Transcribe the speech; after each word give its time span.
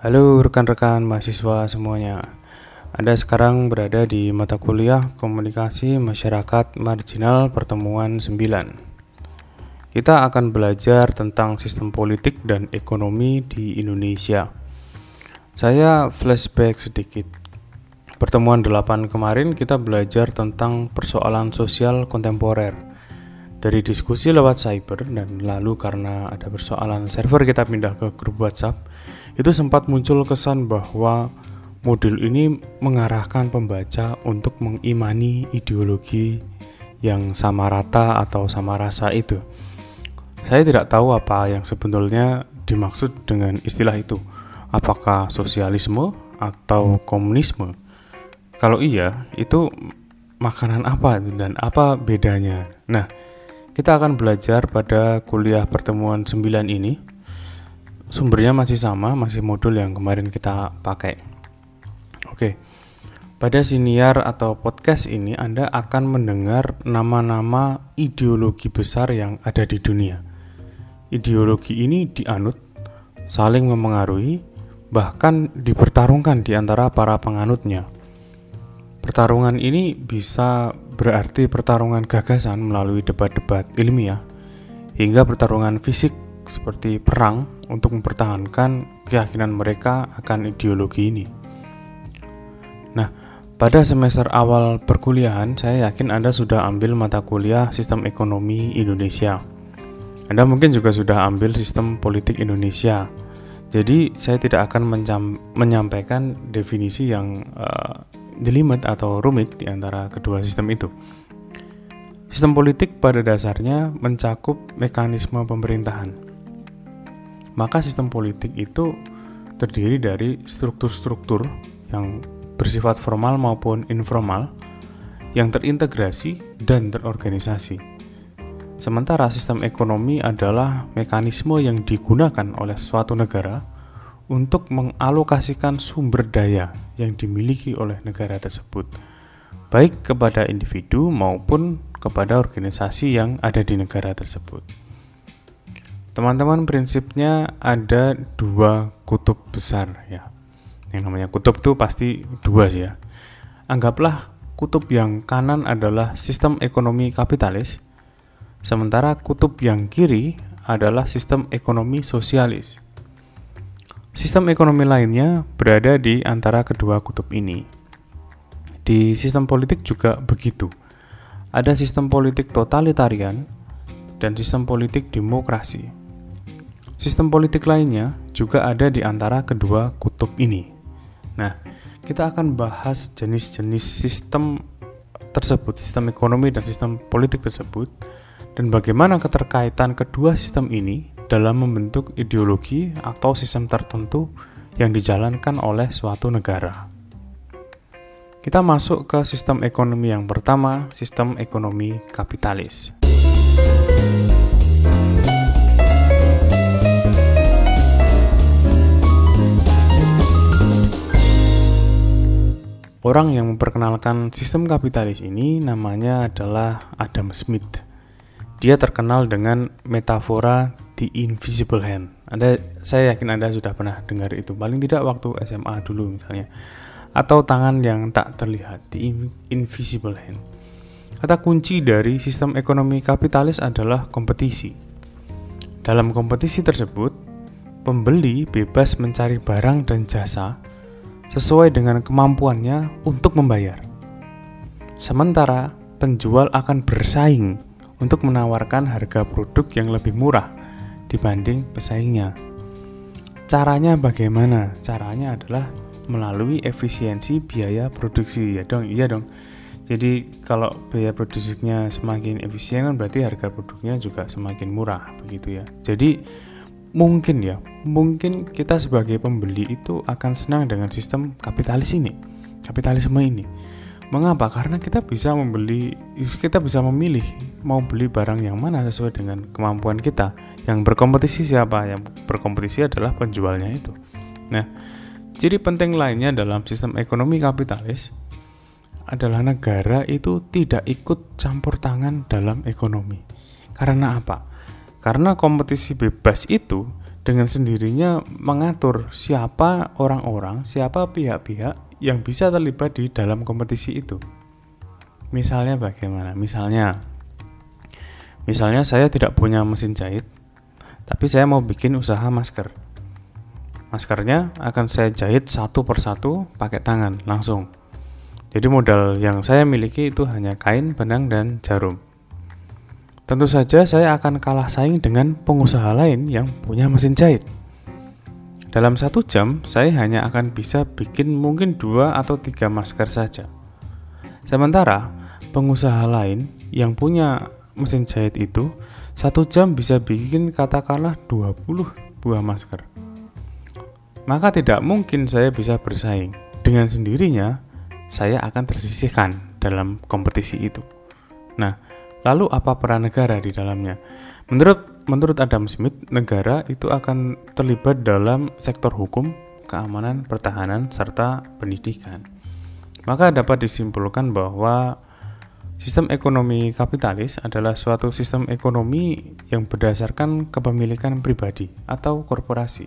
Halo 0.00 0.40
rekan-rekan 0.40 1.04
mahasiswa 1.04 1.68
semuanya. 1.68 2.32
Anda 2.96 3.12
sekarang 3.12 3.68
berada 3.68 4.08
di 4.08 4.32
mata 4.32 4.56
kuliah 4.56 5.12
Komunikasi 5.20 6.00
Masyarakat 6.00 6.80
Marginal 6.80 7.52
Pertemuan 7.52 8.16
9. 8.16 8.32
Kita 9.92 10.24
akan 10.24 10.56
belajar 10.56 11.12
tentang 11.12 11.60
sistem 11.60 11.92
politik 11.92 12.40
dan 12.48 12.72
ekonomi 12.72 13.44
di 13.44 13.76
Indonesia. 13.76 14.48
Saya 15.52 16.08
flashback 16.08 16.80
sedikit. 16.80 17.28
Pertemuan 18.16 18.64
8 18.64 19.04
kemarin 19.04 19.52
kita 19.52 19.76
belajar 19.76 20.32
tentang 20.32 20.88
persoalan 20.88 21.52
sosial 21.52 22.08
kontemporer. 22.08 22.72
Dari 23.60 23.84
diskusi 23.84 24.32
lewat 24.32 24.64
cyber 24.64 25.04
dan 25.12 25.44
lalu 25.44 25.76
karena 25.76 26.24
ada 26.32 26.48
persoalan 26.48 27.12
server 27.12 27.44
kita 27.44 27.68
pindah 27.68 28.00
ke 28.00 28.16
grup 28.16 28.40
WhatsApp 28.40 28.88
itu 29.38 29.50
sempat 29.54 29.86
muncul 29.86 30.22
kesan 30.26 30.66
bahwa 30.66 31.30
modul 31.86 32.20
ini 32.20 32.60
mengarahkan 32.80 33.48
pembaca 33.48 34.18
untuk 34.28 34.56
mengimani 34.60 35.48
ideologi 35.54 36.40
yang 37.00 37.32
sama 37.32 37.72
rata 37.72 38.20
atau 38.20 38.44
sama 38.48 38.76
rasa 38.76 39.12
itu. 39.12 39.40
Saya 40.44 40.64
tidak 40.64 40.88
tahu 40.92 41.12
apa 41.12 41.48
yang 41.48 41.64
sebetulnya 41.64 42.44
dimaksud 42.64 43.24
dengan 43.28 43.60
istilah 43.64 43.96
itu. 43.96 44.16
Apakah 44.70 45.28
sosialisme 45.32 46.14
atau 46.38 47.00
komunisme? 47.02 47.74
Kalau 48.60 48.78
iya, 48.84 49.26
itu 49.40 49.72
makanan 50.40 50.84
apa 50.84 51.20
dan 51.20 51.56
apa 51.60 51.96
bedanya? 51.96 52.68
Nah, 52.88 53.08
kita 53.72 53.96
akan 53.96 54.20
belajar 54.20 54.68
pada 54.68 55.24
kuliah 55.24 55.64
pertemuan 55.64 56.28
9 56.28 56.68
ini 56.68 57.00
sumbernya 58.10 58.50
masih 58.50 58.76
sama, 58.76 59.14
masih 59.14 59.40
modul 59.40 59.78
yang 59.78 59.94
kemarin 59.94 60.28
kita 60.28 60.74
pakai. 60.82 61.22
Oke. 62.28 62.58
Pada 63.40 63.64
siniar 63.64 64.20
atau 64.20 64.52
podcast 64.52 65.08
ini 65.08 65.32
Anda 65.32 65.64
akan 65.72 66.12
mendengar 66.12 66.76
nama-nama 66.84 67.88
ideologi 67.96 68.68
besar 68.68 69.08
yang 69.16 69.40
ada 69.48 69.64
di 69.64 69.80
dunia. 69.80 70.20
Ideologi 71.08 71.80
ini 71.80 72.04
dianut, 72.04 72.60
saling 73.24 73.64
memengaruhi, 73.64 74.44
bahkan 74.92 75.48
dipertarungkan 75.56 76.44
di 76.44 76.52
antara 76.52 76.92
para 76.92 77.16
penganutnya. 77.16 77.88
Pertarungan 79.00 79.56
ini 79.56 79.96
bisa 79.96 80.76
berarti 81.00 81.48
pertarungan 81.48 82.04
gagasan 82.04 82.60
melalui 82.60 83.00
debat-debat 83.00 83.64
ilmiah, 83.80 84.20
hingga 85.00 85.24
pertarungan 85.24 85.80
fisik 85.80 86.12
seperti 86.50 86.98
perang 86.98 87.46
untuk 87.70 87.94
mempertahankan 87.94 89.02
keyakinan 89.06 89.54
mereka 89.54 90.10
akan 90.18 90.50
ideologi 90.50 91.08
ini. 91.08 91.24
Nah, 92.98 93.08
pada 93.54 93.86
semester 93.86 94.26
awal 94.34 94.82
perkuliahan, 94.82 95.54
saya 95.54 95.88
yakin 95.88 96.10
Anda 96.10 96.34
sudah 96.34 96.66
ambil 96.66 96.98
mata 96.98 97.22
kuliah 97.22 97.70
Sistem 97.70 98.02
Ekonomi 98.04 98.74
Indonesia. 98.74 99.38
Anda 100.26 100.42
mungkin 100.42 100.74
juga 100.74 100.90
sudah 100.90 101.30
ambil 101.30 101.54
Sistem 101.54 102.02
Politik 102.02 102.42
Indonesia. 102.42 103.06
Jadi, 103.70 104.18
saya 104.18 104.34
tidak 104.42 104.66
akan 104.66 105.06
menyampaikan 105.54 106.34
definisi 106.50 107.14
yang 107.14 107.46
uh, 107.54 108.02
jelimet 108.42 108.82
atau 108.82 109.22
rumit 109.22 109.54
di 109.62 109.70
antara 109.70 110.10
kedua 110.10 110.42
sistem 110.42 110.74
itu. 110.74 110.90
Sistem 112.30 112.54
politik 112.54 112.98
pada 112.98 113.22
dasarnya 113.22 113.94
mencakup 113.94 114.58
mekanisme 114.74 115.46
pemerintahan 115.46 116.29
maka 117.54 117.82
sistem 117.82 118.10
politik 118.10 118.54
itu 118.54 118.94
terdiri 119.60 120.00
dari 120.00 120.40
struktur-struktur 120.44 121.44
yang 121.92 122.22
bersifat 122.56 122.96
formal 123.00 123.40
maupun 123.40 123.88
informal 123.88 124.52
yang 125.32 125.48
terintegrasi 125.48 126.40
dan 126.60 126.90
terorganisasi. 126.90 127.78
Sementara 128.80 129.28
sistem 129.28 129.60
ekonomi 129.60 130.24
adalah 130.24 130.88
mekanisme 130.96 131.60
yang 131.60 131.84
digunakan 131.84 132.56
oleh 132.56 132.80
suatu 132.80 133.12
negara 133.12 133.60
untuk 134.32 134.72
mengalokasikan 134.72 135.76
sumber 135.76 136.24
daya 136.24 136.72
yang 136.96 137.12
dimiliki 137.18 137.76
oleh 137.76 138.00
negara 138.06 138.40
tersebut, 138.40 138.88
baik 139.68 140.00
kepada 140.06 140.48
individu 140.48 141.12
maupun 141.12 141.82
kepada 142.00 142.40
organisasi 142.40 143.20
yang 143.20 143.36
ada 143.44 143.60
di 143.60 143.76
negara 143.76 144.16
tersebut. 144.16 144.89
Teman-teman 146.10 146.66
prinsipnya 146.66 147.54
ada 147.62 148.18
dua 148.34 148.90
kutub 149.06 149.38
besar 149.54 150.06
ya. 150.10 150.34
Yang 150.90 151.02
namanya 151.06 151.28
kutub 151.30 151.62
tuh 151.62 151.78
pasti 151.78 152.26
dua 152.42 152.66
sih 152.66 152.82
ya. 152.82 152.98
Anggaplah 153.70 154.34
kutub 154.58 154.90
yang 154.90 155.22
kanan 155.22 155.70
adalah 155.70 156.18
sistem 156.18 156.58
ekonomi 156.58 157.14
kapitalis, 157.14 157.78
sementara 158.66 159.14
kutub 159.14 159.54
yang 159.62 159.86
kiri 159.86 160.34
adalah 160.66 161.06
sistem 161.06 161.46
ekonomi 161.54 162.02
sosialis. 162.02 162.82
Sistem 164.10 164.50
ekonomi 164.50 164.82
lainnya 164.82 165.46
berada 165.54 165.94
di 165.94 166.18
antara 166.26 166.66
kedua 166.66 166.98
kutub 166.98 167.30
ini. 167.30 167.62
Di 168.82 169.14
sistem 169.14 169.46
politik 169.46 169.86
juga 169.86 170.18
begitu. 170.18 170.66
Ada 171.54 171.78
sistem 171.78 172.10
politik 172.10 172.50
totalitarian 172.50 173.46
dan 174.18 174.34
sistem 174.34 174.66
politik 174.66 175.14
demokrasi. 175.14 175.99
Sistem 177.00 177.32
politik 177.32 177.64
lainnya 177.64 178.12
juga 178.36 178.68
ada 178.68 178.92
di 178.92 179.00
antara 179.00 179.40
kedua 179.40 179.96
kutub 179.96 180.36
ini. 180.36 180.68
Nah, 181.40 181.56
kita 182.04 182.28
akan 182.28 182.60
bahas 182.60 183.08
jenis-jenis 183.16 183.80
sistem 183.80 184.60
tersebut, 185.32 185.80
sistem 185.80 186.12
ekonomi 186.12 186.52
dan 186.52 186.60
sistem 186.68 187.00
politik 187.00 187.40
tersebut, 187.40 187.88
dan 188.52 188.68
bagaimana 188.68 189.16
keterkaitan 189.16 189.96
kedua 189.96 190.36
sistem 190.36 190.68
ini 190.68 191.08
dalam 191.32 191.64
membentuk 191.64 192.12
ideologi 192.20 192.92
atau 193.00 193.32
sistem 193.32 193.64
tertentu 193.64 194.28
yang 194.76 194.92
dijalankan 194.92 195.56
oleh 195.56 195.88
suatu 195.88 196.28
negara. 196.28 196.84
Kita 198.44 198.60
masuk 198.60 199.08
ke 199.08 199.24
sistem 199.24 199.64
ekonomi 199.64 200.12
yang 200.12 200.28
pertama, 200.28 200.92
sistem 200.92 201.40
ekonomi 201.40 201.96
kapitalis. 202.12 202.92
Orang 213.00 213.32
yang 213.32 213.48
memperkenalkan 213.48 214.28
sistem 214.28 214.68
kapitalis 214.68 215.24
ini 215.24 215.56
namanya 215.56 216.28
adalah 216.28 216.92
Adam 217.00 217.32
Smith. 217.32 217.80
Dia 218.60 218.76
terkenal 218.76 219.24
dengan 219.24 219.72
metafora 219.88 220.76
the 221.00 221.08
invisible 221.16 221.80
hand. 221.80 222.12
Anda, 222.28 222.60
saya 222.84 223.16
yakin 223.16 223.32
Anda 223.32 223.48
sudah 223.56 223.72
pernah 223.72 224.04
dengar 224.04 224.36
itu. 224.36 224.52
Paling 224.52 224.84
tidak 224.84 225.00
waktu 225.08 225.32
SMA 225.48 225.80
dulu 225.80 226.20
misalnya. 226.20 226.52
Atau 227.16 227.40
tangan 227.40 227.80
yang 227.80 228.12
tak 228.12 228.36
terlihat, 228.36 228.92
the 228.92 229.16
invisible 229.48 230.12
hand. 230.12 230.36
Kata 231.24 231.40
kunci 231.40 231.80
dari 231.80 232.20
sistem 232.20 232.52
ekonomi 232.60 233.00
kapitalis 233.00 233.64
adalah 233.64 234.12
kompetisi. 234.12 234.76
Dalam 235.80 236.12
kompetisi 236.12 236.60
tersebut, 236.60 237.16
pembeli 237.80 238.44
bebas 238.44 239.00
mencari 239.00 239.40
barang 239.40 239.88
dan 239.88 240.04
jasa 240.04 240.68
sesuai 241.30 241.70
dengan 241.70 242.02
kemampuannya 242.02 243.06
untuk 243.06 243.38
membayar. 243.38 243.78
Sementara 244.98 245.70
penjual 246.02 246.50
akan 246.50 246.82
bersaing 246.82 247.56
untuk 248.02 248.26
menawarkan 248.26 248.88
harga 248.88 249.22
produk 249.22 249.64
yang 249.76 249.88
lebih 249.94 250.12
murah 250.12 250.50
dibanding 251.06 251.64
pesaingnya. 251.70 252.34
Caranya 253.46 253.94
bagaimana? 253.94 254.74
Caranya 254.82 255.38
adalah 255.38 255.70
melalui 256.10 256.58
efisiensi 256.66 257.38
biaya 257.38 257.86
produksi 257.86 258.58
ya 258.58 258.66
dong, 258.66 258.86
iya 258.90 259.06
dong. 259.06 259.26
Jadi 259.90 260.42
kalau 260.46 260.70
biaya 260.90 261.10
produksinya 261.10 261.90
semakin 261.90 262.42
efisien 262.46 262.86
kan 262.86 262.94
berarti 262.94 263.26
harga 263.26 263.50
produknya 263.50 263.98
juga 263.98 264.26
semakin 264.30 264.70
murah 264.70 265.14
begitu 265.18 265.58
ya. 265.58 265.64
Jadi 265.82 266.22
mungkin 266.92 267.42
ya, 267.42 267.56
mungkin 267.86 268.48
kita 268.50 268.78
sebagai 268.82 269.18
pembeli 269.22 269.66
itu 269.70 270.02
akan 270.06 270.32
senang 270.34 270.66
dengan 270.66 270.90
sistem 270.90 271.34
kapitalis 271.38 271.94
ini, 271.94 272.14
kapitalisme 272.66 273.18
ini. 273.22 273.44
Mengapa? 274.10 274.50
Karena 274.50 274.82
kita 274.82 275.06
bisa 275.06 275.30
membeli, 275.38 275.94
kita 276.42 276.58
bisa 276.58 276.82
memilih 276.82 277.22
mau 277.62 277.78
beli 277.78 278.10
barang 278.10 278.42
yang 278.42 278.58
mana 278.58 278.82
sesuai 278.82 279.14
dengan 279.14 279.46
kemampuan 279.54 280.02
kita. 280.02 280.34
Yang 280.66 280.82
berkompetisi 280.82 281.46
siapa? 281.46 281.86
Yang 281.86 282.10
berkompetisi 282.26 282.90
adalah 282.90 283.14
penjualnya 283.14 283.70
itu. 283.70 283.94
Nah, 284.50 284.66
ciri 285.38 285.62
penting 285.62 285.94
lainnya 285.94 286.34
dalam 286.34 286.66
sistem 286.66 286.98
ekonomi 286.98 287.38
kapitalis 287.38 288.10
adalah 289.06 289.46
negara 289.46 290.02
itu 290.06 290.42
tidak 290.50 290.82
ikut 290.90 291.38
campur 291.38 291.78
tangan 291.78 292.26
dalam 292.26 292.66
ekonomi. 292.66 293.22
Karena 293.70 294.18
apa? 294.18 294.49
Karena 295.00 295.36
kompetisi 295.36 295.96
bebas 295.96 296.44
itu 296.52 296.84
dengan 297.24 297.48
sendirinya 297.48 298.20
mengatur 298.28 299.08
siapa 299.12 299.96
orang-orang, 299.96 300.64
siapa 300.64 301.08
pihak-pihak 301.12 302.00
yang 302.04 302.24
bisa 302.24 302.48
terlibat 302.48 302.96
di 302.96 303.08
dalam 303.08 303.44
kompetisi 303.44 303.96
itu. 303.96 304.20
Misalnya 305.32 305.80
bagaimana? 305.80 306.36
Misalnya 306.36 307.10
Misalnya 308.48 308.88
saya 308.88 309.12
tidak 309.12 309.36
punya 309.36 309.62
mesin 309.62 309.92
jahit, 309.92 310.24
tapi 311.04 311.28
saya 311.28 311.44
mau 311.44 311.60
bikin 311.60 311.94
usaha 311.94 312.24
masker. 312.32 312.72
Maskernya 313.94 314.54
akan 314.58 314.86
saya 314.86 315.14
jahit 315.14 315.46
satu 315.50 315.86
persatu 315.86 316.50
pakai 316.56 316.80
tangan 316.80 317.20
langsung. 317.30 317.70
Jadi 318.50 318.66
modal 318.66 319.22
yang 319.22 319.46
saya 319.46 319.62
miliki 319.62 320.10
itu 320.10 320.26
hanya 320.26 320.58
kain, 320.58 320.98
benang, 320.98 321.30
dan 321.30 321.62
jarum. 321.62 322.02
Tentu 323.30 323.46
saja 323.46 323.86
saya 323.86 324.18
akan 324.18 324.42
kalah 324.42 324.66
saing 324.66 324.98
dengan 324.98 325.38
pengusaha 325.38 325.94
lain 325.94 326.26
yang 326.26 326.50
punya 326.66 326.90
mesin 326.90 327.14
jahit. 327.14 327.46
Dalam 328.74 328.98
satu 328.98 329.22
jam, 329.22 329.62
saya 329.62 329.94
hanya 330.02 330.26
akan 330.26 330.50
bisa 330.50 330.82
bikin 330.82 331.38
mungkin 331.38 331.78
dua 331.78 332.18
atau 332.18 332.34
tiga 332.42 332.66
masker 332.66 333.06
saja. 333.06 333.46
Sementara 334.50 335.14
pengusaha 335.54 336.10
lain 336.10 336.50
yang 336.74 336.98
punya 336.98 337.46
mesin 337.78 338.02
jahit 338.02 338.34
itu 338.34 338.74
satu 339.14 339.46
jam 339.46 339.78
bisa 339.78 340.02
bikin 340.02 340.50
katakanlah 340.50 341.14
20 341.30 341.86
buah 342.18 342.42
masker. 342.42 342.82
Maka 344.26 344.50
tidak 344.58 344.82
mungkin 344.82 345.30
saya 345.30 345.54
bisa 345.54 345.78
bersaing. 345.78 346.34
Dengan 346.66 346.90
sendirinya, 346.90 347.62
saya 348.10 348.42
akan 348.42 348.66
tersisihkan 348.66 349.54
dalam 349.62 350.02
kompetisi 350.10 350.58
itu. 350.58 350.82
Nah, 351.54 351.89
lalu 352.26 352.46
apa 352.52 352.76
peran 352.76 353.06
negara 353.08 353.38
di 353.38 353.50
dalamnya? 353.52 353.96
Menurut 354.50 355.06
menurut 355.06 355.38
Adam 355.38 355.66
Smith, 355.66 355.94
negara 356.10 356.62
itu 356.70 356.90
akan 356.90 357.38
terlibat 357.54 358.06
dalam 358.06 358.50
sektor 358.62 358.94
hukum, 358.94 359.34
keamanan, 359.66 360.26
pertahanan, 360.26 360.90
serta 360.90 361.42
pendidikan. 361.58 362.26
Maka 363.08 363.32
dapat 363.32 363.64
disimpulkan 363.64 364.30
bahwa 364.30 365.00
Sistem 365.80 366.12
ekonomi 366.12 366.76
kapitalis 366.76 367.40
adalah 367.40 367.72
suatu 367.72 368.12
sistem 368.12 368.44
ekonomi 368.52 369.16
yang 369.48 369.64
berdasarkan 369.64 370.52
kepemilikan 370.52 371.24
pribadi 371.24 371.72
atau 371.88 372.20
korporasi. 372.20 372.84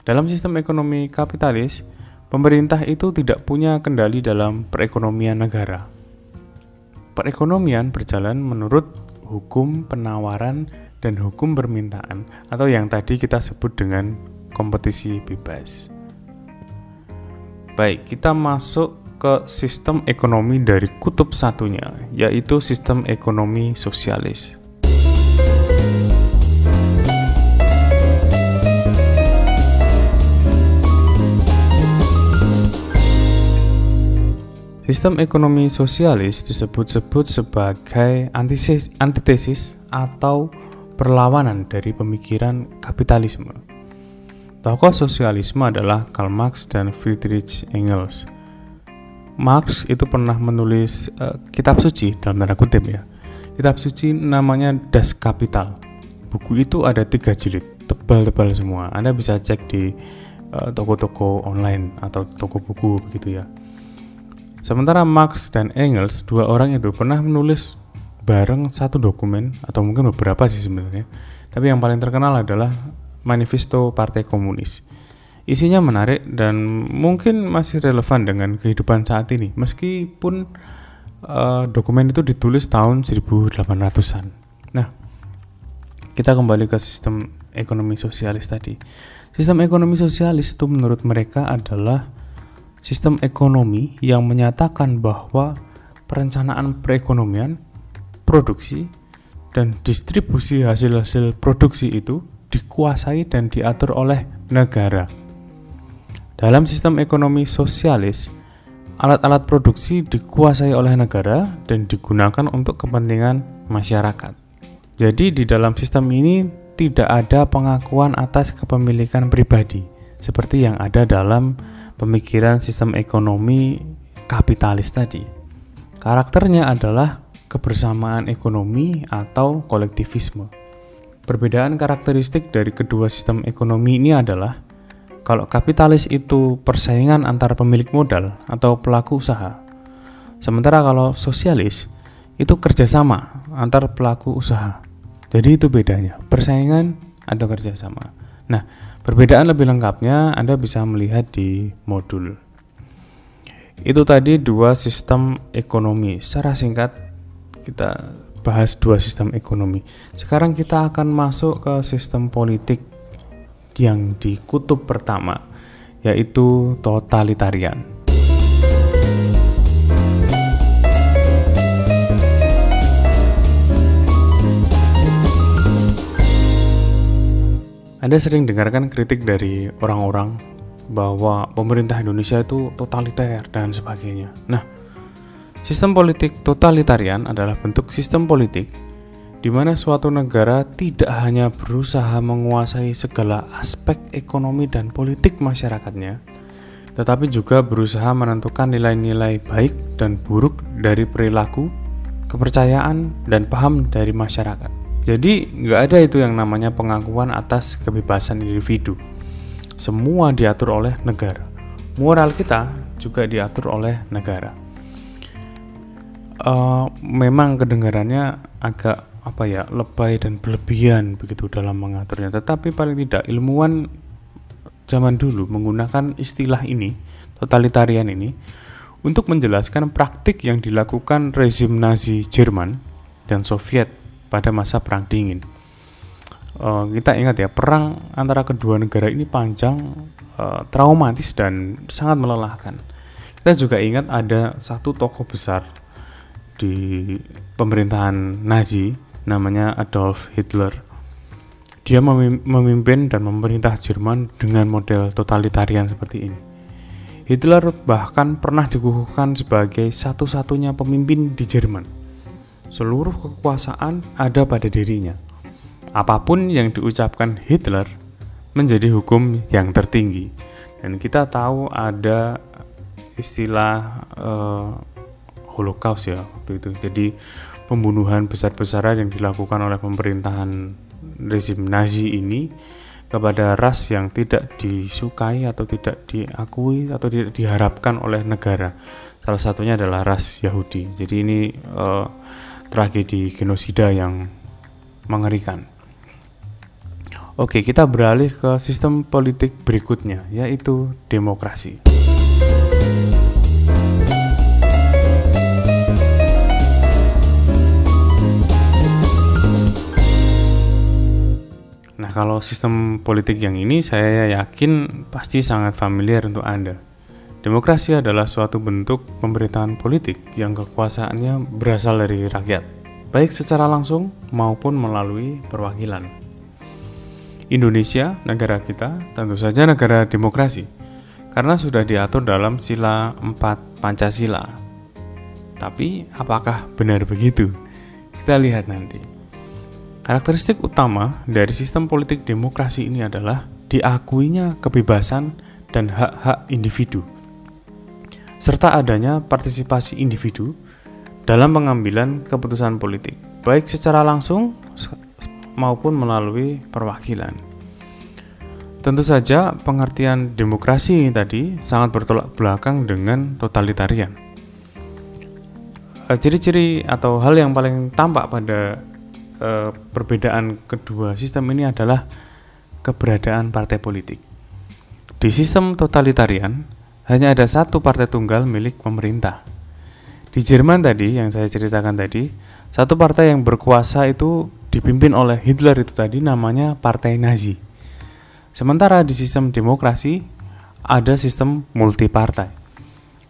Dalam 0.00 0.24
sistem 0.24 0.56
ekonomi 0.56 1.12
kapitalis, 1.12 1.84
pemerintah 2.32 2.80
itu 2.88 3.12
tidak 3.12 3.44
punya 3.44 3.84
kendali 3.84 4.24
dalam 4.24 4.64
perekonomian 4.64 5.44
negara. 5.44 5.93
Perekonomian 7.14 7.94
berjalan 7.94 8.42
menurut 8.42 8.90
hukum 9.22 9.86
penawaran 9.86 10.66
dan 10.98 11.14
hukum 11.14 11.54
permintaan 11.54 12.26
atau 12.50 12.66
yang 12.66 12.90
tadi 12.90 13.14
kita 13.14 13.38
sebut 13.38 13.70
dengan 13.78 14.18
kompetisi 14.50 15.22
bebas. 15.22 15.90
Baik, 17.78 18.06
kita 18.06 18.34
masuk 18.34 18.98
ke 19.22 19.46
sistem 19.46 20.02
ekonomi 20.10 20.58
dari 20.62 20.90
kutub 20.98 21.30
satunya, 21.34 21.86
yaitu 22.10 22.58
sistem 22.58 23.06
ekonomi 23.06 23.78
sosialis. 23.78 24.63
Sistem 34.84 35.16
ekonomi 35.16 35.72
sosialis 35.72 36.44
disebut-sebut 36.44 37.24
sebagai 37.24 38.28
antitesis 39.00 39.80
atau 39.88 40.52
perlawanan 41.00 41.64
dari 41.72 41.96
pemikiran 41.96 42.68
kapitalisme. 42.84 43.48
Tokoh 44.60 44.92
sosialisme 44.92 45.64
adalah 45.64 46.04
Karl 46.12 46.28
Marx 46.28 46.68
dan 46.68 46.92
Friedrich 46.92 47.64
Engels. 47.72 48.28
Marx 49.40 49.88
itu 49.88 50.04
pernah 50.04 50.36
menulis 50.36 51.08
uh, 51.16 51.40
kitab 51.48 51.80
suci 51.80 52.12
dalam 52.20 52.44
tanda 52.44 52.52
kutip 52.52 52.84
ya. 52.84 53.00
Kitab 53.56 53.80
suci 53.80 54.12
namanya 54.12 54.76
Das 54.92 55.16
Kapital. 55.16 55.80
Buku 56.28 56.60
itu 56.60 56.84
ada 56.84 57.08
tiga 57.08 57.32
jilid, 57.32 57.88
tebal-tebal 57.88 58.52
semua. 58.52 58.92
Anda 58.92 59.16
bisa 59.16 59.40
cek 59.40 59.64
di 59.64 59.96
eh, 60.52 60.68
toko-toko 60.76 61.40
uh, 61.40 61.48
online 61.48 61.96
atau 62.04 62.28
toko 62.36 62.60
buku 62.60 63.00
begitu 63.08 63.40
ya. 63.40 63.48
Sementara 64.64 65.04
Marx 65.04 65.52
dan 65.52 65.76
Engels, 65.76 66.24
dua 66.24 66.48
orang 66.48 66.72
itu 66.72 66.88
pernah 66.88 67.20
menulis 67.20 67.76
bareng 68.24 68.72
satu 68.72 68.96
dokumen 68.96 69.60
atau 69.60 69.84
mungkin 69.84 70.08
beberapa 70.08 70.48
sih 70.48 70.64
sebenarnya. 70.64 71.04
Tapi 71.52 71.68
yang 71.68 71.84
paling 71.84 72.00
terkenal 72.00 72.32
adalah 72.40 72.72
Manifesto 73.28 73.92
Partai 73.92 74.24
Komunis. 74.24 74.80
Isinya 75.44 75.84
menarik 75.84 76.24
dan 76.32 76.64
mungkin 76.88 77.44
masih 77.44 77.84
relevan 77.84 78.24
dengan 78.24 78.56
kehidupan 78.56 79.04
saat 79.04 79.28
ini, 79.36 79.52
meskipun 79.52 80.48
uh, 81.28 81.68
dokumen 81.68 82.08
itu 82.08 82.24
ditulis 82.24 82.64
tahun 82.72 83.04
1800-an. 83.04 84.32
Nah, 84.72 84.88
kita 86.16 86.32
kembali 86.32 86.64
ke 86.72 86.80
sistem 86.80 87.36
ekonomi 87.52 88.00
sosialis 88.00 88.48
tadi. 88.48 88.80
Sistem 89.36 89.60
ekonomi 89.60 90.00
sosialis 90.00 90.56
itu 90.56 90.64
menurut 90.64 91.04
mereka 91.04 91.52
adalah 91.52 92.13
sistem 92.84 93.16
ekonomi 93.24 93.96
yang 94.04 94.28
menyatakan 94.28 95.00
bahwa 95.00 95.56
perencanaan 96.04 96.84
perekonomian, 96.84 97.56
produksi, 98.28 98.84
dan 99.56 99.72
distribusi 99.80 100.60
hasil-hasil 100.60 101.40
produksi 101.40 101.88
itu 101.88 102.20
dikuasai 102.52 103.24
dan 103.24 103.48
diatur 103.48 103.96
oleh 103.96 104.28
negara 104.52 105.08
dalam 106.34 106.66
sistem 106.66 106.98
ekonomi 106.98 107.46
sosialis, 107.46 108.26
alat-alat 108.98 109.46
produksi 109.46 110.02
dikuasai 110.02 110.74
oleh 110.74 110.98
negara 110.98 111.46
dan 111.70 111.86
digunakan 111.86 112.50
untuk 112.50 112.74
kepentingan 112.74 113.70
masyarakat. 113.70 114.34
Jadi 114.98 115.30
di 115.30 115.44
dalam 115.46 115.78
sistem 115.78 116.10
ini 116.10 116.42
tidak 116.74 117.06
ada 117.06 117.46
pengakuan 117.46 118.18
atas 118.18 118.50
kepemilikan 118.50 119.30
pribadi 119.30 119.86
seperti 120.18 120.66
yang 120.66 120.74
ada 120.82 121.06
dalam 121.06 121.54
pemikiran 121.98 122.58
sistem 122.58 122.94
ekonomi 122.98 123.78
kapitalis 124.26 124.90
tadi. 124.90 125.22
Karakternya 126.00 126.68
adalah 126.68 127.24
kebersamaan 127.48 128.26
ekonomi 128.26 129.06
atau 129.08 129.62
kolektivisme. 129.64 130.50
Perbedaan 131.24 131.80
karakteristik 131.80 132.52
dari 132.52 132.68
kedua 132.74 133.08
sistem 133.08 133.40
ekonomi 133.48 133.96
ini 133.96 134.12
adalah 134.12 134.60
kalau 135.24 135.48
kapitalis 135.48 136.04
itu 136.12 136.60
persaingan 136.60 137.24
antar 137.24 137.56
pemilik 137.56 137.88
modal 137.96 138.36
atau 138.44 138.76
pelaku 138.76 139.24
usaha. 139.24 139.56
Sementara 140.36 140.84
kalau 140.84 141.16
sosialis 141.16 141.88
itu 142.36 142.60
kerjasama 142.60 143.48
antar 143.56 143.96
pelaku 143.96 144.36
usaha. 144.36 144.84
Jadi 145.32 145.56
itu 145.56 145.72
bedanya, 145.72 146.20
persaingan 146.28 147.00
atau 147.24 147.46
kerjasama. 147.48 148.23
Nah, 148.50 148.62
perbedaan 149.00 149.48
lebih 149.48 149.64
lengkapnya 149.64 150.36
Anda 150.36 150.60
bisa 150.60 150.84
melihat 150.84 151.32
di 151.32 151.72
modul. 151.88 152.36
Itu 153.80 154.06
tadi 154.06 154.38
dua 154.38 154.76
sistem 154.76 155.36
ekonomi. 155.50 156.20
Secara 156.22 156.54
singkat 156.54 156.94
kita 157.64 158.14
bahas 158.44 158.76
dua 158.76 159.00
sistem 159.00 159.32
ekonomi. 159.32 159.80
Sekarang 160.12 160.52
kita 160.52 160.92
akan 160.92 161.08
masuk 161.08 161.64
ke 161.64 161.74
sistem 161.80 162.28
politik 162.28 162.84
yang 163.80 164.14
di 164.20 164.38
kutub 164.44 164.84
pertama, 164.84 165.34
yaitu 166.04 166.78
totalitarian. 166.84 168.03
Anda 178.04 178.20
sering 178.20 178.44
dengarkan 178.44 178.92
kritik 178.92 179.24
dari 179.24 179.72
orang-orang 179.80 180.36
bahwa 180.92 181.48
pemerintah 181.56 181.96
Indonesia 182.04 182.44
itu 182.44 182.68
totaliter 182.76 183.40
dan 183.48 183.72
sebagainya. 183.72 184.28
Nah, 184.44 184.60
sistem 185.64 185.96
politik 185.96 186.44
totalitarian 186.44 187.24
adalah 187.24 187.56
bentuk 187.56 187.88
sistem 187.96 188.28
politik 188.28 188.68
di 189.40 189.48
mana 189.48 189.72
suatu 189.72 190.12
negara 190.12 190.68
tidak 190.68 191.08
hanya 191.16 191.48
berusaha 191.48 192.20
menguasai 192.20 192.92
segala 192.92 193.48
aspek 193.56 193.96
ekonomi 194.12 194.68
dan 194.68 194.92
politik 194.92 195.40
masyarakatnya, 195.40 196.20
tetapi 197.00 197.24
juga 197.32 197.64
berusaha 197.64 198.12
menentukan 198.12 198.68
nilai-nilai 198.68 199.40
baik 199.48 199.96
dan 199.96 200.20
buruk 200.20 200.60
dari 200.76 201.08
perilaku, 201.08 201.72
kepercayaan, 202.28 203.16
dan 203.32 203.48
paham 203.48 203.88
dari 203.88 204.12
masyarakat. 204.12 204.83
Jadi, 205.04 205.44
nggak 205.52 205.80
ada 205.90 205.98
itu 206.00 206.16
yang 206.20 206.32
namanya 206.32 206.72
pengakuan 206.72 207.28
atas 207.28 207.76
kebebasan 207.76 208.40
individu. 208.40 208.96
Semua 209.76 210.32
diatur 210.32 210.80
oleh 210.80 210.96
negara. 211.04 211.44
Moral 212.00 212.32
kita 212.32 212.72
juga 212.96 213.28
diatur 213.28 213.68
oleh 213.76 214.08
negara. 214.08 214.50
Uh, 216.40 216.90
memang 217.04 217.60
kedengarannya 217.60 218.40
agak 218.58 219.14
apa 219.24 219.48
ya 219.48 219.64
lebay 219.72 220.20
dan 220.20 220.36
berlebihan 220.36 221.16
begitu 221.16 221.48
dalam 221.48 221.80
mengaturnya 221.80 222.28
tetapi 222.28 222.76
paling 222.76 223.08
tidak 223.08 223.24
ilmuwan 223.24 223.88
zaman 224.84 225.16
dulu 225.16 225.48
menggunakan 225.48 226.12
istilah 226.20 226.60
ini 226.68 226.92
totalitarian 227.40 228.12
ini 228.12 228.36
untuk 229.00 229.32
menjelaskan 229.32 229.96
praktik 229.96 230.44
yang 230.44 230.60
dilakukan 230.60 231.32
rezim 231.32 231.80
Nazi 231.80 232.28
Jerman 232.28 232.76
dan 233.24 233.48
Soviet 233.48 234.03
pada 234.34 234.50
masa 234.50 234.82
Perang 234.82 235.06
Dingin. 235.06 235.46
Uh, 236.58 236.90
kita 236.90 237.14
ingat 237.14 237.38
ya 237.38 237.46
perang 237.46 238.10
antara 238.18 238.42
kedua 238.42 238.82
negara 238.82 239.06
ini 239.06 239.22
panjang, 239.22 239.94
uh, 240.34 240.66
traumatis 240.74 241.30
dan 241.38 241.78
sangat 241.86 242.18
melelahkan. 242.18 242.74
Kita 243.38 243.54
juga 243.54 243.78
ingat 243.78 244.10
ada 244.10 244.58
satu 244.58 244.90
tokoh 244.90 245.22
besar 245.22 245.62
di 246.58 247.14
pemerintahan 247.54 248.42
Nazi 248.42 248.90
namanya 249.22 249.70
Adolf 249.78 250.34
Hitler. 250.34 250.74
Dia 251.84 252.00
memimpin 252.00 253.12
dan 253.12 253.28
memerintah 253.28 253.76
Jerman 253.76 254.32
dengan 254.40 254.66
model 254.66 255.12
totalitarian 255.12 255.84
seperti 255.86 256.32
ini. 256.32 256.38
Hitler 257.28 257.72
bahkan 257.84 258.40
pernah 258.40 258.68
dikukuhkan 258.68 259.36
sebagai 259.36 259.92
satu-satunya 259.92 260.72
pemimpin 260.72 261.36
di 261.36 261.44
Jerman. 261.44 262.03
Seluruh 262.68 263.14
kekuasaan 263.14 264.02
ada 264.16 264.44
pada 264.44 264.68
dirinya. 264.68 265.16
Apa 265.94 266.22
pun 266.24 266.50
yang 266.50 266.74
diucapkan 266.74 267.38
Hitler 267.38 267.86
menjadi 268.54 268.90
hukum 268.94 269.44
yang 269.50 269.74
tertinggi. 269.74 270.30
Dan 270.80 270.98
kita 270.98 271.26
tahu 271.30 271.70
ada 271.70 272.38
istilah 273.14 274.04
uh, 274.18 274.74
Holocaust 275.54 276.10
ya 276.10 276.26
waktu 276.26 276.58
itu. 276.58 276.68
Jadi 276.78 277.06
pembunuhan 277.70 278.26
besar-besaran 278.26 279.00
yang 279.00 279.10
dilakukan 279.10 279.58
oleh 279.62 279.78
pemerintahan 279.78 280.50
rezim 281.24 281.62
Nazi 281.64 282.18
ini 282.18 282.50
kepada 283.08 283.54
ras 283.54 283.94
yang 283.94 284.10
tidak 284.10 284.58
disukai 284.58 285.46
atau 285.46 285.62
tidak 285.68 286.10
diakui 286.10 286.90
atau 286.90 287.06
tidak 287.06 287.30
diharapkan 287.30 288.02
oleh 288.02 288.26
negara. 288.26 288.74
Salah 289.22 289.40
satunya 289.40 289.78
adalah 289.78 290.02
ras 290.02 290.42
Yahudi. 290.42 290.98
Jadi 290.98 291.14
ini 291.22 291.38
uh, 291.72 292.06
tragedi 292.74 293.30
genosida 293.30 293.94
yang 293.94 294.26
mengerikan. 295.06 295.70
Oke, 297.38 297.62
kita 297.62 297.86
beralih 297.86 298.34
ke 298.34 298.58
sistem 298.58 299.06
politik 299.06 299.54
berikutnya, 299.62 300.26
yaitu 300.34 300.90
demokrasi. 301.06 301.78
Nah, 311.94 312.10
kalau 312.10 312.42
sistem 312.42 312.98
politik 312.98 313.38
yang 313.38 313.54
ini 313.54 313.86
saya 313.86 314.34
yakin 314.34 315.06
pasti 315.14 315.46
sangat 315.46 315.78
familiar 315.78 316.26
untuk 316.26 316.42
Anda. 316.42 316.93
Demokrasi 317.44 318.00
adalah 318.00 318.24
suatu 318.24 318.56
bentuk 318.56 319.04
pemerintahan 319.20 319.76
politik 319.76 320.16
yang 320.32 320.56
kekuasaannya 320.56 321.60
berasal 321.60 322.00
dari 322.00 322.24
rakyat, 322.24 322.64
baik 323.12 323.28
secara 323.28 323.68
langsung 323.68 324.16
maupun 324.32 324.72
melalui 324.72 325.44
perwakilan. 325.52 326.08
Indonesia, 327.52 328.16
negara 328.24 328.64
kita, 328.64 328.96
tentu 329.12 329.36
saja 329.36 329.68
negara 329.68 330.08
demokrasi, 330.08 330.64
karena 331.36 331.52
sudah 331.60 331.84
diatur 331.84 332.24
dalam 332.24 332.56
sila 332.64 333.12
4 333.20 333.36
Pancasila. 333.76 334.48
Tapi, 335.60 336.08
apakah 336.16 336.64
benar 336.80 337.04
begitu? 337.04 337.52
Kita 338.24 338.40
lihat 338.40 338.72
nanti. 338.72 338.96
Karakteristik 340.00 340.64
utama 340.64 341.20
dari 341.28 341.52
sistem 341.52 341.92
politik 341.92 342.24
demokrasi 342.24 342.88
ini 342.88 343.04
adalah 343.04 343.44
diakuinya 343.68 344.56
kebebasan 344.64 345.36
dan 345.76 345.92
hak-hak 345.92 346.48
individu, 346.48 347.04
serta 348.44 348.76
adanya 348.76 349.24
partisipasi 349.24 349.96
individu 349.96 350.52
dalam 351.24 351.56
pengambilan 351.56 352.28
keputusan 352.28 352.76
politik, 352.76 353.16
baik 353.40 353.64
secara 353.64 354.04
langsung 354.04 354.52
maupun 355.56 355.96
melalui 355.96 356.60
perwakilan. 356.68 357.32
Tentu 358.84 359.00
saja 359.00 359.56
pengertian 359.56 360.36
demokrasi 360.36 361.08
tadi 361.08 361.56
sangat 361.64 361.96
bertolak 361.96 362.36
belakang 362.36 362.84
dengan 362.84 363.40
totalitarian. 363.40 364.12
Eh, 366.12 366.18
ciri-ciri 366.20 366.84
atau 366.84 367.16
hal 367.24 367.32
yang 367.40 367.56
paling 367.56 367.96
tampak 367.96 368.28
pada 368.28 368.76
uh, 369.40 369.72
perbedaan 369.72 370.60
kedua 370.68 371.16
sistem 371.16 371.48
ini 371.48 371.64
adalah 371.64 372.04
keberadaan 372.84 373.48
partai 373.48 373.80
politik. 373.80 374.20
Di 375.16 375.32
sistem 375.32 375.72
totalitarian 375.80 376.83
hanya 377.04 377.36
ada 377.36 377.44
satu 377.44 377.84
partai 377.84 378.08
tunggal 378.08 378.48
milik 378.48 378.80
pemerintah. 378.80 379.44
Di 380.34 380.42
Jerman 380.42 380.82
tadi 380.82 381.14
yang 381.14 381.30
saya 381.30 381.46
ceritakan 381.46 381.94
tadi, 381.94 382.26
satu 382.74 382.98
partai 382.98 383.30
yang 383.30 383.46
berkuasa 383.46 384.10
itu 384.10 384.50
dipimpin 384.74 385.14
oleh 385.14 385.38
Hitler 385.38 385.78
itu 385.78 385.94
tadi 385.94 386.18
namanya 386.18 386.74
Partai 386.74 387.14
Nazi. 387.14 387.54
Sementara 388.50 389.06
di 389.06 389.14
sistem 389.14 389.54
demokrasi 389.54 390.26
ada 390.82 391.14
sistem 391.14 391.62
multipartai. 391.70 392.50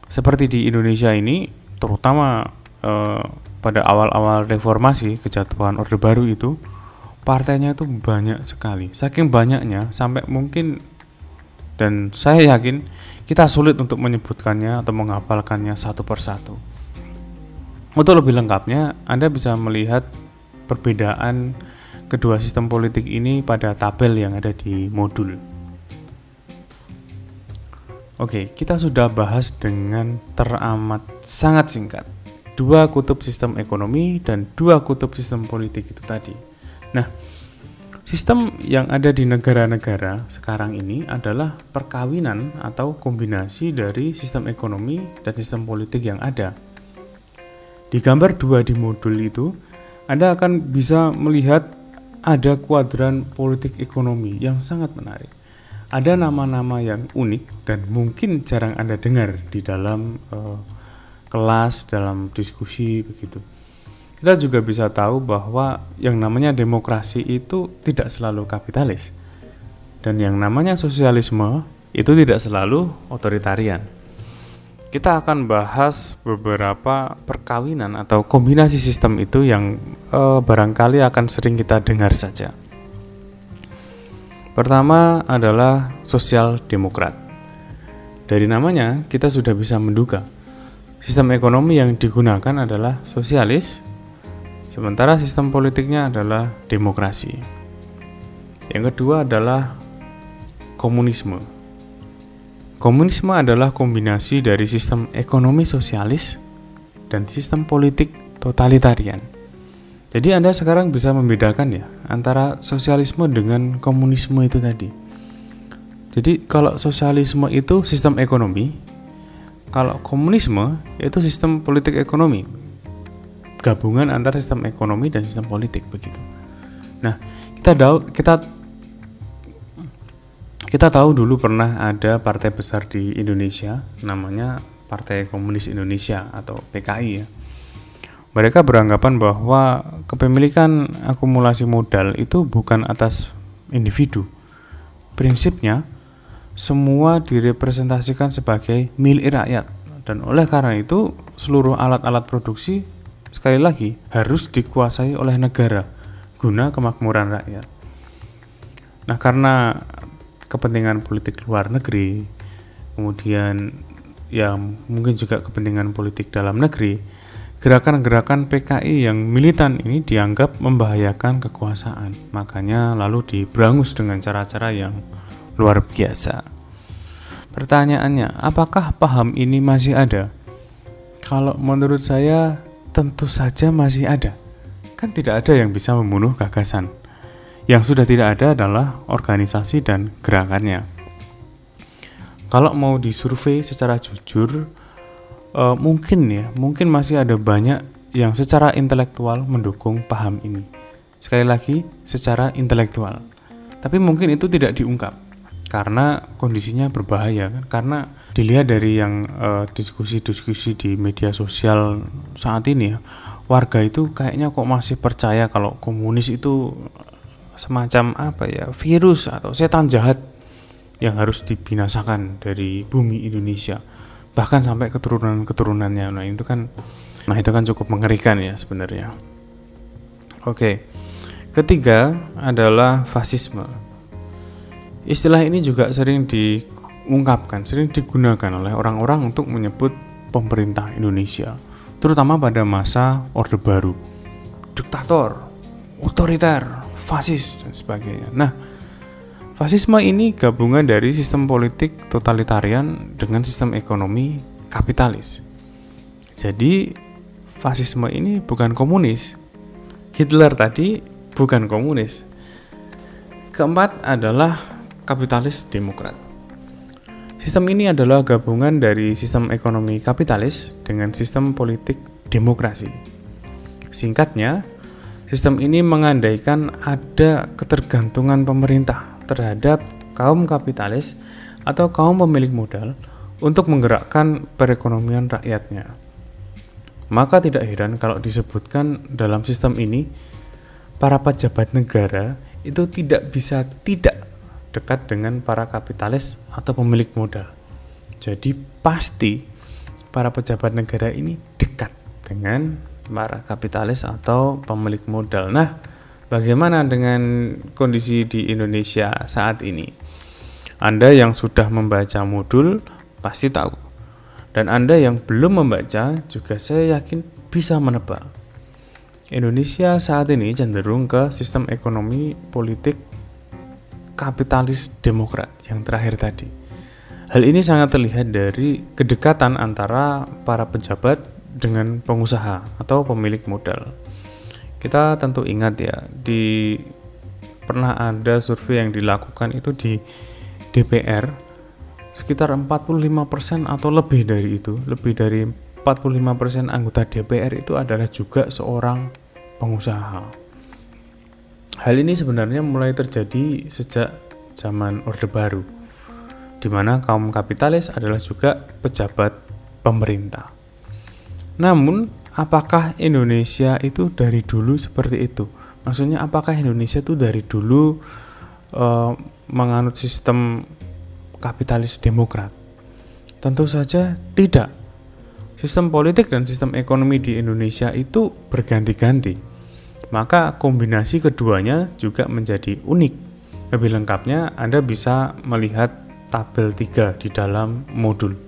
Seperti 0.09 0.49
di 0.49 0.61
Indonesia 0.65 1.13
ini, 1.13 1.45
terutama 1.77 2.49
eh, 2.81 3.25
pada 3.61 3.81
awal-awal 3.85 4.49
reformasi 4.49 5.21
kejatuhan 5.21 5.77
Orde 5.77 6.01
Baru 6.01 6.25
itu, 6.25 6.57
partainya 7.25 7.77
itu 7.77 7.85
banyak 7.85 8.49
sekali. 8.49 8.93
Saking 8.97 9.29
banyaknya 9.29 9.93
sampai 9.93 10.25
mungkin 10.25 10.81
dan 11.77 12.15
saya 12.15 12.55
yakin 12.57 12.87
kita 13.25 13.49
sulit 13.49 13.81
untuk 13.81 13.97
menyebutkannya 14.01 14.85
atau 14.85 14.93
menghafalkannya 14.93 15.73
satu 15.77 16.05
persatu. 16.05 16.57
Untuk 17.95 18.15
lebih 18.19 18.37
lengkapnya, 18.37 18.99
Anda 19.09 19.31
bisa 19.31 19.55
melihat 19.55 20.05
perbedaan 20.67 21.55
kedua 22.11 22.37
sistem 22.43 22.69
politik 22.69 23.07
ini 23.09 23.41
pada 23.41 23.73
tabel 23.73 24.19
yang 24.19 24.37
ada 24.37 24.53
di 24.53 24.91
modul. 24.93 25.39
Oke, 28.21 28.55
kita 28.55 28.79
sudah 28.79 29.11
bahas 29.11 29.51
dengan 29.51 30.23
teramat 30.39 31.03
sangat 31.27 31.75
singkat 31.75 32.07
dua 32.55 32.87
kutub 32.87 33.19
sistem 33.27 33.59
ekonomi 33.59 34.23
dan 34.23 34.47
dua 34.55 34.83
kutub 34.87 35.11
sistem 35.19 35.47
politik 35.47 35.91
itu 35.91 36.03
tadi. 36.07 36.35
Nah, 36.95 37.11
sistem 38.05 38.53
yang 38.61 38.87
ada 38.93 39.11
di 39.11 39.25
negara-negara 39.25 40.29
sekarang 40.29 40.77
ini 40.77 41.09
adalah 41.09 41.57
perkawinan 41.73 42.53
atau 42.61 42.95
kombinasi 43.01 43.73
dari 43.73 44.13
sistem 44.13 44.47
ekonomi 44.47 45.01
dan 45.25 45.33
sistem 45.35 45.65
politik 45.65 46.05
yang 46.05 46.21
ada. 46.21 46.53
Di 47.89 47.99
gambar 47.99 48.37
dua 48.37 48.61
di 48.61 48.77
modul 48.77 49.17
itu, 49.19 49.57
anda 50.05 50.37
akan 50.37 50.69
bisa 50.69 51.17
melihat 51.17 51.65
ada 52.21 52.61
kuadran 52.61 53.25
politik 53.25 53.81
ekonomi 53.81 54.37
yang 54.37 54.61
sangat 54.61 54.93
menarik. 54.93 55.33
Ada 55.89 56.17
nama-nama 56.17 56.81
yang 56.81 57.09
unik 57.13 57.69
dan 57.69 57.89
mungkin 57.89 58.43
jarang 58.43 58.75
Anda 58.75 58.99
dengar 58.99 59.37
di 59.53 59.63
dalam 59.63 60.19
uh, 60.33 60.59
kelas, 61.31 61.87
dalam 61.87 62.35
diskusi 62.35 63.05
begitu. 63.05 63.39
Kita 64.25 64.41
juga 64.41 64.65
bisa 64.65 64.89
tahu 64.89 65.21
bahwa 65.21 65.85
yang 66.01 66.17
namanya 66.17 66.57
demokrasi 66.57 67.21
itu 67.21 67.69
tidak 67.85 68.09
selalu 68.09 68.49
kapitalis. 68.49 69.13
Dan 70.01 70.17
yang 70.17 70.41
namanya 70.41 70.81
sosialisme 70.81 71.61
itu 71.93 72.17
tidak 72.17 72.41
selalu 72.41 72.89
otoritarian 73.13 73.85
kita 74.95 75.19
akan 75.19 75.51
bahas 75.51 76.15
beberapa 76.23 77.19
perkawinan 77.27 77.99
atau 77.99 78.23
kombinasi 78.23 78.79
sistem 78.79 79.19
itu 79.19 79.43
yang 79.43 79.75
eh, 80.15 80.39
barangkali 80.39 81.03
akan 81.03 81.27
sering 81.27 81.59
kita 81.59 81.83
dengar 81.83 82.15
saja. 82.15 82.55
Pertama 84.55 85.27
adalah 85.27 85.91
sosial 86.07 86.63
demokrat. 86.71 87.11
Dari 88.31 88.47
namanya 88.47 89.03
kita 89.11 89.27
sudah 89.27 89.51
bisa 89.51 89.83
menduga 89.83 90.23
sistem 91.03 91.35
ekonomi 91.35 91.83
yang 91.83 91.99
digunakan 91.99 92.63
adalah 92.63 93.03
sosialis, 93.03 93.83
sementara 94.75 95.15
sistem 95.23 95.55
politiknya 95.55 96.11
adalah 96.11 96.51
demokrasi. 96.67 97.39
Yang 98.75 98.91
kedua 98.91 99.23
adalah 99.23 99.79
komunisme 100.75 101.55
Komunisme 102.85 103.33
adalah 103.33 103.73
kombinasi 103.73 104.45
dari 104.45 104.69
sistem 104.69 105.09
ekonomi 105.17 105.65
sosialis 105.65 106.37
dan 107.09 107.25
sistem 107.25 107.65
politik 107.65 108.13
totalitarian. 108.45 109.25
Jadi 110.13 110.37
Anda 110.37 110.53
sekarang 110.53 110.93
bisa 110.93 111.09
membedakan 111.17 111.81
ya 111.81 111.89
antara 112.13 112.61
sosialisme 112.61 113.25
dengan 113.33 113.81
komunisme 113.81 114.37
itu 114.45 114.61
tadi. 114.61 114.93
Jadi 116.13 116.45
kalau 116.45 116.77
sosialisme 116.77 117.49
itu 117.49 117.89
sistem 117.89 118.21
ekonomi, 118.21 118.77
kalau 119.73 119.97
komunisme 120.05 120.77
itu 121.01 121.25
sistem 121.25 121.65
politik 121.65 121.97
ekonomi. 121.97 122.45
Gabungan 123.65 124.13
antara 124.13 124.37
sistem 124.37 124.69
ekonomi 124.69 125.09
dan 125.09 125.25
sistem 125.25 125.49
politik 125.49 125.89
begitu. 125.89 126.21
Nah, 127.01 127.17
kita 127.57 127.73
tahu 127.73 127.97
kita 128.13 128.45
kita 130.69 130.93
tahu 130.93 131.17
dulu 131.17 131.41
pernah 131.41 131.81
ada 131.81 132.21
partai 132.21 132.53
besar 132.53 132.85
di 132.85 133.17
Indonesia 133.17 133.81
namanya 134.05 134.61
Partai 134.85 135.25
Komunis 135.25 135.73
Indonesia 135.73 136.29
atau 136.37 136.61
PKI 136.71 137.11
ya. 137.17 137.27
Mereka 138.35 138.67
beranggapan 138.67 139.23
bahwa 139.23 139.81
kepemilikan 140.11 140.91
akumulasi 141.07 141.65
modal 141.65 142.19
itu 142.19 142.43
bukan 142.43 142.83
atas 142.91 143.31
individu. 143.71 144.27
Prinsipnya 145.15 145.87
semua 146.59 147.23
direpresentasikan 147.23 148.35
sebagai 148.35 148.91
milik 148.99 149.31
rakyat 149.31 149.71
dan 150.03 150.21
oleh 150.27 150.45
karena 150.51 150.75
itu 150.75 151.15
seluruh 151.39 151.79
alat-alat 151.79 152.27
produksi 152.27 152.83
sekali 153.35 153.59
lagi 153.59 153.99
harus 154.15 154.47
dikuasai 154.47 155.19
oleh 155.19 155.35
negara 155.35 155.83
guna 156.39 156.71
kemakmuran 156.71 157.35
rakyat. 157.35 157.67
Nah, 159.11 159.17
karena 159.17 159.75
kepentingan 160.47 161.01
politik 161.01 161.43
luar 161.49 161.73
negeri, 161.73 162.23
kemudian 162.95 163.75
ya 164.29 164.55
mungkin 164.87 165.19
juga 165.19 165.41
kepentingan 165.41 165.97
politik 165.97 166.31
dalam 166.31 166.61
negeri, 166.61 167.01
gerakan-gerakan 167.65 168.47
PKI 168.53 169.09
yang 169.09 169.17
militan 169.17 169.81
ini 169.81 170.05
dianggap 170.05 170.61
membahayakan 170.61 171.41
kekuasaan. 171.49 172.31
Makanya 172.37 172.93
lalu 172.93 173.25
diberangus 173.25 173.97
dengan 173.97 174.21
cara-cara 174.21 174.69
yang 174.69 175.01
luar 175.57 175.81
biasa. 175.81 176.45
Pertanyaannya, 177.57 178.37
apakah 178.37 178.93
paham 178.99 179.33
ini 179.33 179.65
masih 179.65 179.97
ada? 179.97 180.29
Kalau 181.25 181.57
menurut 181.57 182.05
saya 182.05 182.61
tentu 182.95 183.27
saja 183.27 183.75
masih 183.75 184.07
ada. 184.07 184.39
Kan 184.95 185.11
tidak 185.11 185.43
ada 185.43 185.53
yang 185.59 185.75
bisa 185.75 185.99
membunuh 185.99 186.39
gagasan. 186.39 186.87
Yang 187.67 187.91
sudah 187.91 188.07
tidak 188.07 188.39
ada 188.39 188.55
adalah 188.55 189.03
organisasi 189.11 189.83
dan 189.83 190.15
gerakannya. 190.23 190.87
Kalau 192.47 192.71
mau 192.71 192.95
disurvei 193.03 193.67
secara 193.67 193.99
jujur, 193.99 194.71
uh, 195.59 195.75
mungkin 195.75 196.31
ya, 196.31 196.55
mungkin 196.55 196.87
masih 196.87 197.27
ada 197.27 197.35
banyak 197.35 197.83
yang 198.15 198.31
secara 198.31 198.71
intelektual 198.79 199.43
mendukung 199.43 200.07
paham 200.07 200.39
ini. 200.47 200.63
Sekali 201.19 201.43
lagi, 201.43 201.83
secara 202.07 202.55
intelektual. 202.55 203.19
Tapi 203.83 203.99
mungkin 203.99 204.31
itu 204.31 204.47
tidak 204.47 204.79
diungkap 204.79 205.25
karena 205.75 206.23
kondisinya 206.39 206.87
berbahaya 206.87 207.51
kan 207.51 207.65
karena 207.67 207.99
dilihat 208.35 208.67
dari 208.67 208.99
yang 208.99 209.25
eh, 209.25 209.65
diskusi-diskusi 209.71 210.75
uh, 210.75 210.77
di 210.77 210.91
media 210.99 211.31
sosial 211.31 212.03
saat 212.35 212.67
ini 212.67 212.93
ya 212.93 212.99
warga 213.47 213.79
itu 213.85 214.11
kayaknya 214.11 214.51
kok 214.51 214.67
masih 214.67 214.97
percaya 214.99 215.47
kalau 215.47 215.77
komunis 215.79 216.33
itu 216.33 216.75
semacam 217.55 218.17
apa 218.19 218.45
ya 218.51 218.67
virus 218.75 219.31
atau 219.31 219.55
setan 219.55 219.87
jahat 219.87 220.19
yang 220.99 221.21
harus 221.21 221.43
dibinasakan 221.45 222.41
dari 222.43 222.83
bumi 222.87 223.27
Indonesia. 223.29 223.79
Bahkan 224.35 224.67
sampai 224.67 224.91
keturunan-keturunannya. 224.91 226.11
Nah 226.11 226.25
itu 226.27 226.43
kan 226.43 226.67
nah 227.25 227.37
itu 227.39 227.51
kan 227.55 227.63
cukup 227.63 227.87
mengerikan 227.93 228.41
ya 228.43 228.59
sebenarnya. 228.59 229.15
Oke. 230.49 230.91
Ketiga 231.55 232.11
adalah 232.35 233.07
fasisme. 233.07 233.63
Istilah 235.07 235.47
ini 235.47 235.63
juga 235.63 235.93
sering 235.95 236.27
diungkapkan 237.05 237.69
sering 237.69 237.93
digunakan 237.93 238.51
oleh 238.57 238.73
orang-orang 238.73 239.29
untuk 239.33 239.49
menyebut 239.53 239.93
pemerintah 240.33 240.89
Indonesia 240.97 241.57
terutama 242.01 242.41
pada 242.41 242.65
masa 242.65 243.25
Orde 243.37 243.61
Baru 243.61 243.95
diktator 244.75 245.45
otoriter 246.03 246.85
fasis 247.05 247.61
dan 247.63 247.73
sebagainya. 247.77 248.29
Nah, 248.33 248.51
fasisme 249.57 250.01
ini 250.01 250.33
gabungan 250.33 250.85
dari 250.85 251.13
sistem 251.13 251.45
politik 251.45 252.09
totalitarian 252.09 253.17
dengan 253.17 253.45
sistem 253.45 253.77
ekonomi 253.77 254.41
kapitalis. 254.73 255.45
Jadi, 256.35 256.91
fasisme 257.61 258.11
ini 258.11 258.43
bukan 258.43 258.75
komunis. 258.75 259.37
Hitler 260.17 260.53
tadi 260.57 260.99
bukan 261.35 261.71
komunis. 261.71 262.27
Keempat 263.55 264.03
adalah 264.03 264.59
kapitalis 265.07 265.63
demokrat. 265.71 266.24
Sistem 267.45 267.69
ini 267.69 267.93
adalah 267.93 268.25
gabungan 268.25 268.81
dari 268.81 269.13
sistem 269.13 269.53
ekonomi 269.53 270.01
kapitalis 270.01 270.73
dengan 270.81 271.13
sistem 271.13 271.53
politik 271.53 272.01
demokrasi. 272.33 272.89
Singkatnya, 273.93 274.65
Sistem 275.25 275.57
ini 275.57 275.81
mengandaikan 275.81 276.85
ada 276.85 277.49
ketergantungan 277.57 278.45
pemerintah 278.45 279.17
terhadap 279.25 279.81
kaum 280.13 280.45
kapitalis 280.45 281.17
atau 281.65 281.89
kaum 281.89 282.21
pemilik 282.21 282.53
modal 282.53 282.93
untuk 283.41 283.73
menggerakkan 283.73 284.45
perekonomian 284.61 285.33
rakyatnya. 285.33 285.97
Maka 287.09 287.41
tidak 287.41 287.65
heran 287.65 287.97
kalau 287.97 288.21
disebutkan 288.21 289.01
dalam 289.09 289.49
sistem 289.49 289.81
ini 289.81 290.05
para 291.01 291.17
pejabat 291.19 291.73
negara 291.73 292.37
itu 292.61 292.85
tidak 292.93 293.33
bisa 293.33 293.65
tidak 293.81 294.34
dekat 294.75 295.07
dengan 295.07 295.39
para 295.39 295.71
kapitalis 295.71 296.43
atau 296.51 296.75
pemilik 296.75 297.07
modal. 297.15 297.47
Jadi 298.19 298.51
pasti 298.83 299.47
para 300.11 300.35
pejabat 300.35 300.75
negara 300.75 301.15
ini 301.15 301.39
dekat 301.55 301.95
dengan 302.27 302.75
para 303.07 303.47
kapitalis 303.47 304.03
atau 304.03 304.59
pemilik 304.59 305.03
modal. 305.07 305.55
Nah, 305.55 305.79
bagaimana 306.27 306.83
dengan 306.83 307.55
kondisi 307.79 308.27
di 308.27 308.51
Indonesia 308.51 309.15
saat 309.31 309.63
ini? 309.63 309.87
Anda 310.83 311.15
yang 311.15 311.33
sudah 311.33 311.71
membaca 311.71 312.27
modul 312.27 312.83
pasti 313.23 313.49
tahu. 313.49 313.73
Dan 314.55 314.71
Anda 314.71 314.99
yang 314.99 315.19
belum 315.23 315.67
membaca 315.67 316.19
juga 316.31 316.59
saya 316.59 316.99
yakin 316.99 317.23
bisa 317.51 317.79
menebak. 317.79 318.23
Indonesia 319.35 319.99
saat 319.99 320.31
ini 320.31 320.55
cenderung 320.55 321.11
ke 321.11 321.33
sistem 321.35 321.67
ekonomi 321.73 322.37
politik 322.55 323.14
kapitalis 324.15 324.91
demokrat 325.03 325.51
yang 325.67 325.83
terakhir 325.83 326.19
tadi. 326.19 326.49
Hal 327.31 327.43
ini 327.43 327.61
sangat 327.67 327.99
terlihat 327.99 328.31
dari 328.31 328.87
kedekatan 328.95 329.59
antara 329.59 330.23
para 330.47 330.71
pejabat 330.71 331.19
dengan 331.55 331.99
pengusaha 332.03 332.63
atau 332.79 333.03
pemilik 333.03 333.43
modal. 333.51 333.95
Kita 334.79 335.17
tentu 335.19 335.43
ingat 335.43 335.75
ya, 335.81 335.97
di 336.11 336.77
pernah 337.65 337.97
ada 337.97 338.39
survei 338.39 338.85
yang 338.85 338.93
dilakukan 338.93 339.57
itu 339.57 339.73
di 339.73 339.93
DPR 340.77 341.25
sekitar 342.15 342.55
45% 342.55 343.67
atau 343.67 343.89
lebih 343.91 344.23
dari 344.29 344.61
itu, 344.61 344.79
lebih 344.87 345.19
dari 345.19 345.43
45% 345.83 346.71
anggota 346.71 347.03
DPR 347.05 347.53
itu 347.59 347.75
adalah 347.75 348.07
juga 348.07 348.47
seorang 348.53 349.11
pengusaha. 349.59 350.44
Hal 351.75 351.99
ini 351.99 352.15
sebenarnya 352.15 352.63
mulai 352.63 352.95
terjadi 352.95 353.67
sejak 353.67 354.15
zaman 354.55 355.03
Orde 355.11 355.27
Baru, 355.27 355.67
di 356.63 356.71
mana 356.71 357.03
kaum 357.03 357.35
kapitalis 357.35 357.91
adalah 357.91 358.23
juga 358.23 358.55
pejabat 358.55 359.35
pemerintah. 359.83 360.55
Namun, 361.59 362.07
apakah 362.39 362.95
Indonesia 363.03 363.75
itu 363.83 364.07
dari 364.15 364.47
dulu 364.47 364.79
seperti 364.79 365.27
itu? 365.27 365.51
Maksudnya, 365.83 366.23
apakah 366.23 366.55
Indonesia 366.55 367.03
itu 367.03 367.19
dari 367.19 367.43
dulu 367.43 367.99
uh, 368.75 369.13
menganut 369.51 369.99
sistem 369.99 370.63
kapitalis 371.43 371.99
demokrat? 371.99 372.55
Tentu 373.43 373.67
saja 373.67 374.17
tidak. 374.39 374.71
Sistem 375.59 375.91
politik 375.91 376.31
dan 376.31 376.47
sistem 376.47 376.73
ekonomi 376.79 377.19
di 377.21 377.37
Indonesia 377.37 377.91
itu 377.93 378.31
berganti-ganti. 378.31 379.54
Maka 380.15 380.55
kombinasi 380.63 381.19
keduanya 381.19 381.91
juga 381.99 382.31
menjadi 382.31 382.79
unik. 382.87 383.15
Lebih 383.75 383.99
lengkapnya 383.99 384.55
Anda 384.55 384.79
bisa 384.79 385.35
melihat 385.43 385.91
tabel 386.31 386.71
3 386.71 387.19
di 387.19 387.29
dalam 387.35 387.83
modul. 387.91 388.39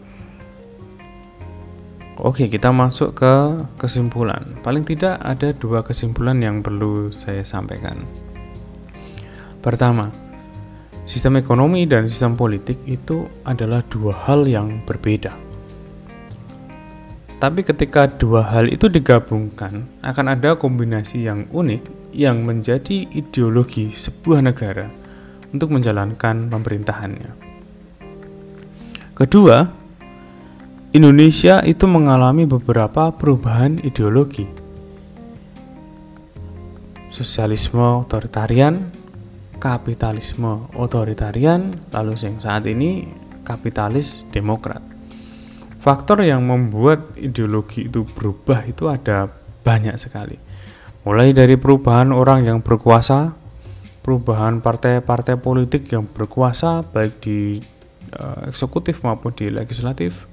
Oke, 2.23 2.47
kita 2.47 2.71
masuk 2.71 3.19
ke 3.19 3.35
kesimpulan. 3.83 4.63
Paling 4.63 4.87
tidak 4.87 5.19
ada 5.21 5.53
dua 5.53 5.83
kesimpulan 5.83 6.39
yang 6.39 6.63
perlu 6.63 7.11
saya 7.11 7.43
sampaikan. 7.43 8.07
Pertama, 9.61 10.09
sistem 11.05 11.43
ekonomi 11.43 11.85
dan 11.85 12.07
sistem 12.07 12.39
politik 12.39 12.79
itu 12.87 13.27
adalah 13.43 13.83
dua 13.91 14.15
hal 14.25 14.49
yang 14.49 14.81
berbeda. 14.87 15.46
Tapi 17.37 17.61
ketika 17.63 18.09
dua 18.09 18.49
hal 18.49 18.73
itu 18.73 18.89
digabungkan, 18.89 19.85
akan 20.01 20.27
ada 20.33 20.57
kombinasi 20.57 21.29
yang 21.29 21.45
unik 21.53 22.13
yang 22.17 22.41
menjadi 22.49 23.05
ideologi 23.13 23.93
sebuah 23.93 24.41
negara 24.41 24.89
untuk 25.53 25.69
menjalankan 25.77 26.49
pemerintahannya. 26.49 27.33
Kedua, 29.13 29.69
Indonesia 30.97 31.61
itu 31.61 31.85
mengalami 31.85 32.49
beberapa 32.49 33.13
perubahan 33.13 33.85
ideologi 33.85 34.67
sosialisme 37.17 38.05
otoritarian, 38.05 38.93
kapitalisme 39.57 40.69
otoritarian, 40.77 41.73
lalu 41.89 42.13
yang 42.21 42.37
saat 42.37 42.69
ini 42.69 43.09
kapitalis 43.41 44.29
demokrat. 44.29 44.96
Faktor 45.87 46.27
yang 46.27 46.43
membuat 46.43 47.15
ideologi 47.15 47.87
itu 47.87 48.03
berubah 48.03 48.67
itu 48.67 48.91
ada 48.91 49.31
banyak 49.63 49.95
sekali. 49.95 50.35
Mulai 51.07 51.31
dari 51.31 51.55
perubahan 51.55 52.11
orang 52.11 52.43
yang 52.43 52.59
berkuasa, 52.59 53.31
perubahan 54.03 54.59
partai-partai 54.59 55.39
politik 55.39 55.87
yang 55.95 56.11
berkuasa 56.11 56.83
baik 56.83 57.23
di 57.23 57.63
uh, 58.19 58.51
eksekutif 58.51 59.07
maupun 59.07 59.31
di 59.39 59.47
legislatif, 59.47 60.27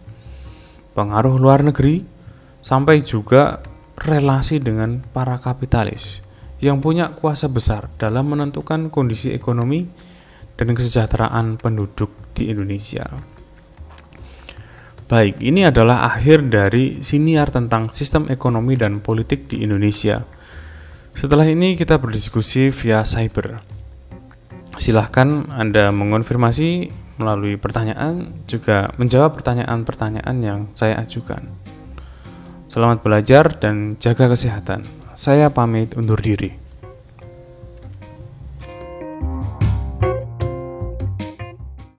pengaruh 0.98 1.38
luar 1.38 1.62
negeri, 1.62 2.02
sampai 2.66 3.06
juga 3.06 3.62
relasi 3.94 4.58
dengan 4.58 5.06
para 5.14 5.38
kapitalis 5.38 6.26
yang 6.66 6.82
punya 6.82 7.14
kuasa 7.14 7.46
besar 7.46 7.94
dalam 8.02 8.26
menentukan 8.34 8.90
kondisi 8.90 9.30
ekonomi 9.30 9.86
dan 10.58 10.74
kesejahteraan 10.74 11.62
penduduk 11.62 12.10
di 12.34 12.50
Indonesia. 12.50 13.33
Baik, 15.04 15.44
ini 15.44 15.68
adalah 15.68 16.08
akhir 16.08 16.48
dari 16.48 17.04
siniar 17.04 17.52
tentang 17.52 17.92
sistem 17.92 18.32
ekonomi 18.32 18.80
dan 18.80 19.04
politik 19.04 19.52
di 19.52 19.60
Indonesia. 19.60 20.24
Setelah 21.12 21.44
ini 21.44 21.76
kita 21.76 22.00
berdiskusi 22.00 22.72
via 22.72 23.04
cyber. 23.04 23.60
Silahkan 24.80 25.52
Anda 25.52 25.92
mengonfirmasi 25.92 26.88
melalui 27.20 27.60
pertanyaan, 27.60 28.48
juga 28.48 28.90
menjawab 28.96 29.36
pertanyaan-pertanyaan 29.38 30.38
yang 30.40 30.60
saya 30.72 30.98
ajukan. 31.04 31.52
Selamat 32.72 33.06
belajar 33.06 33.60
dan 33.60 34.00
jaga 34.00 34.32
kesehatan. 34.32 34.88
Saya 35.14 35.52
pamit 35.54 35.94
undur 35.94 36.18
diri. 36.18 36.63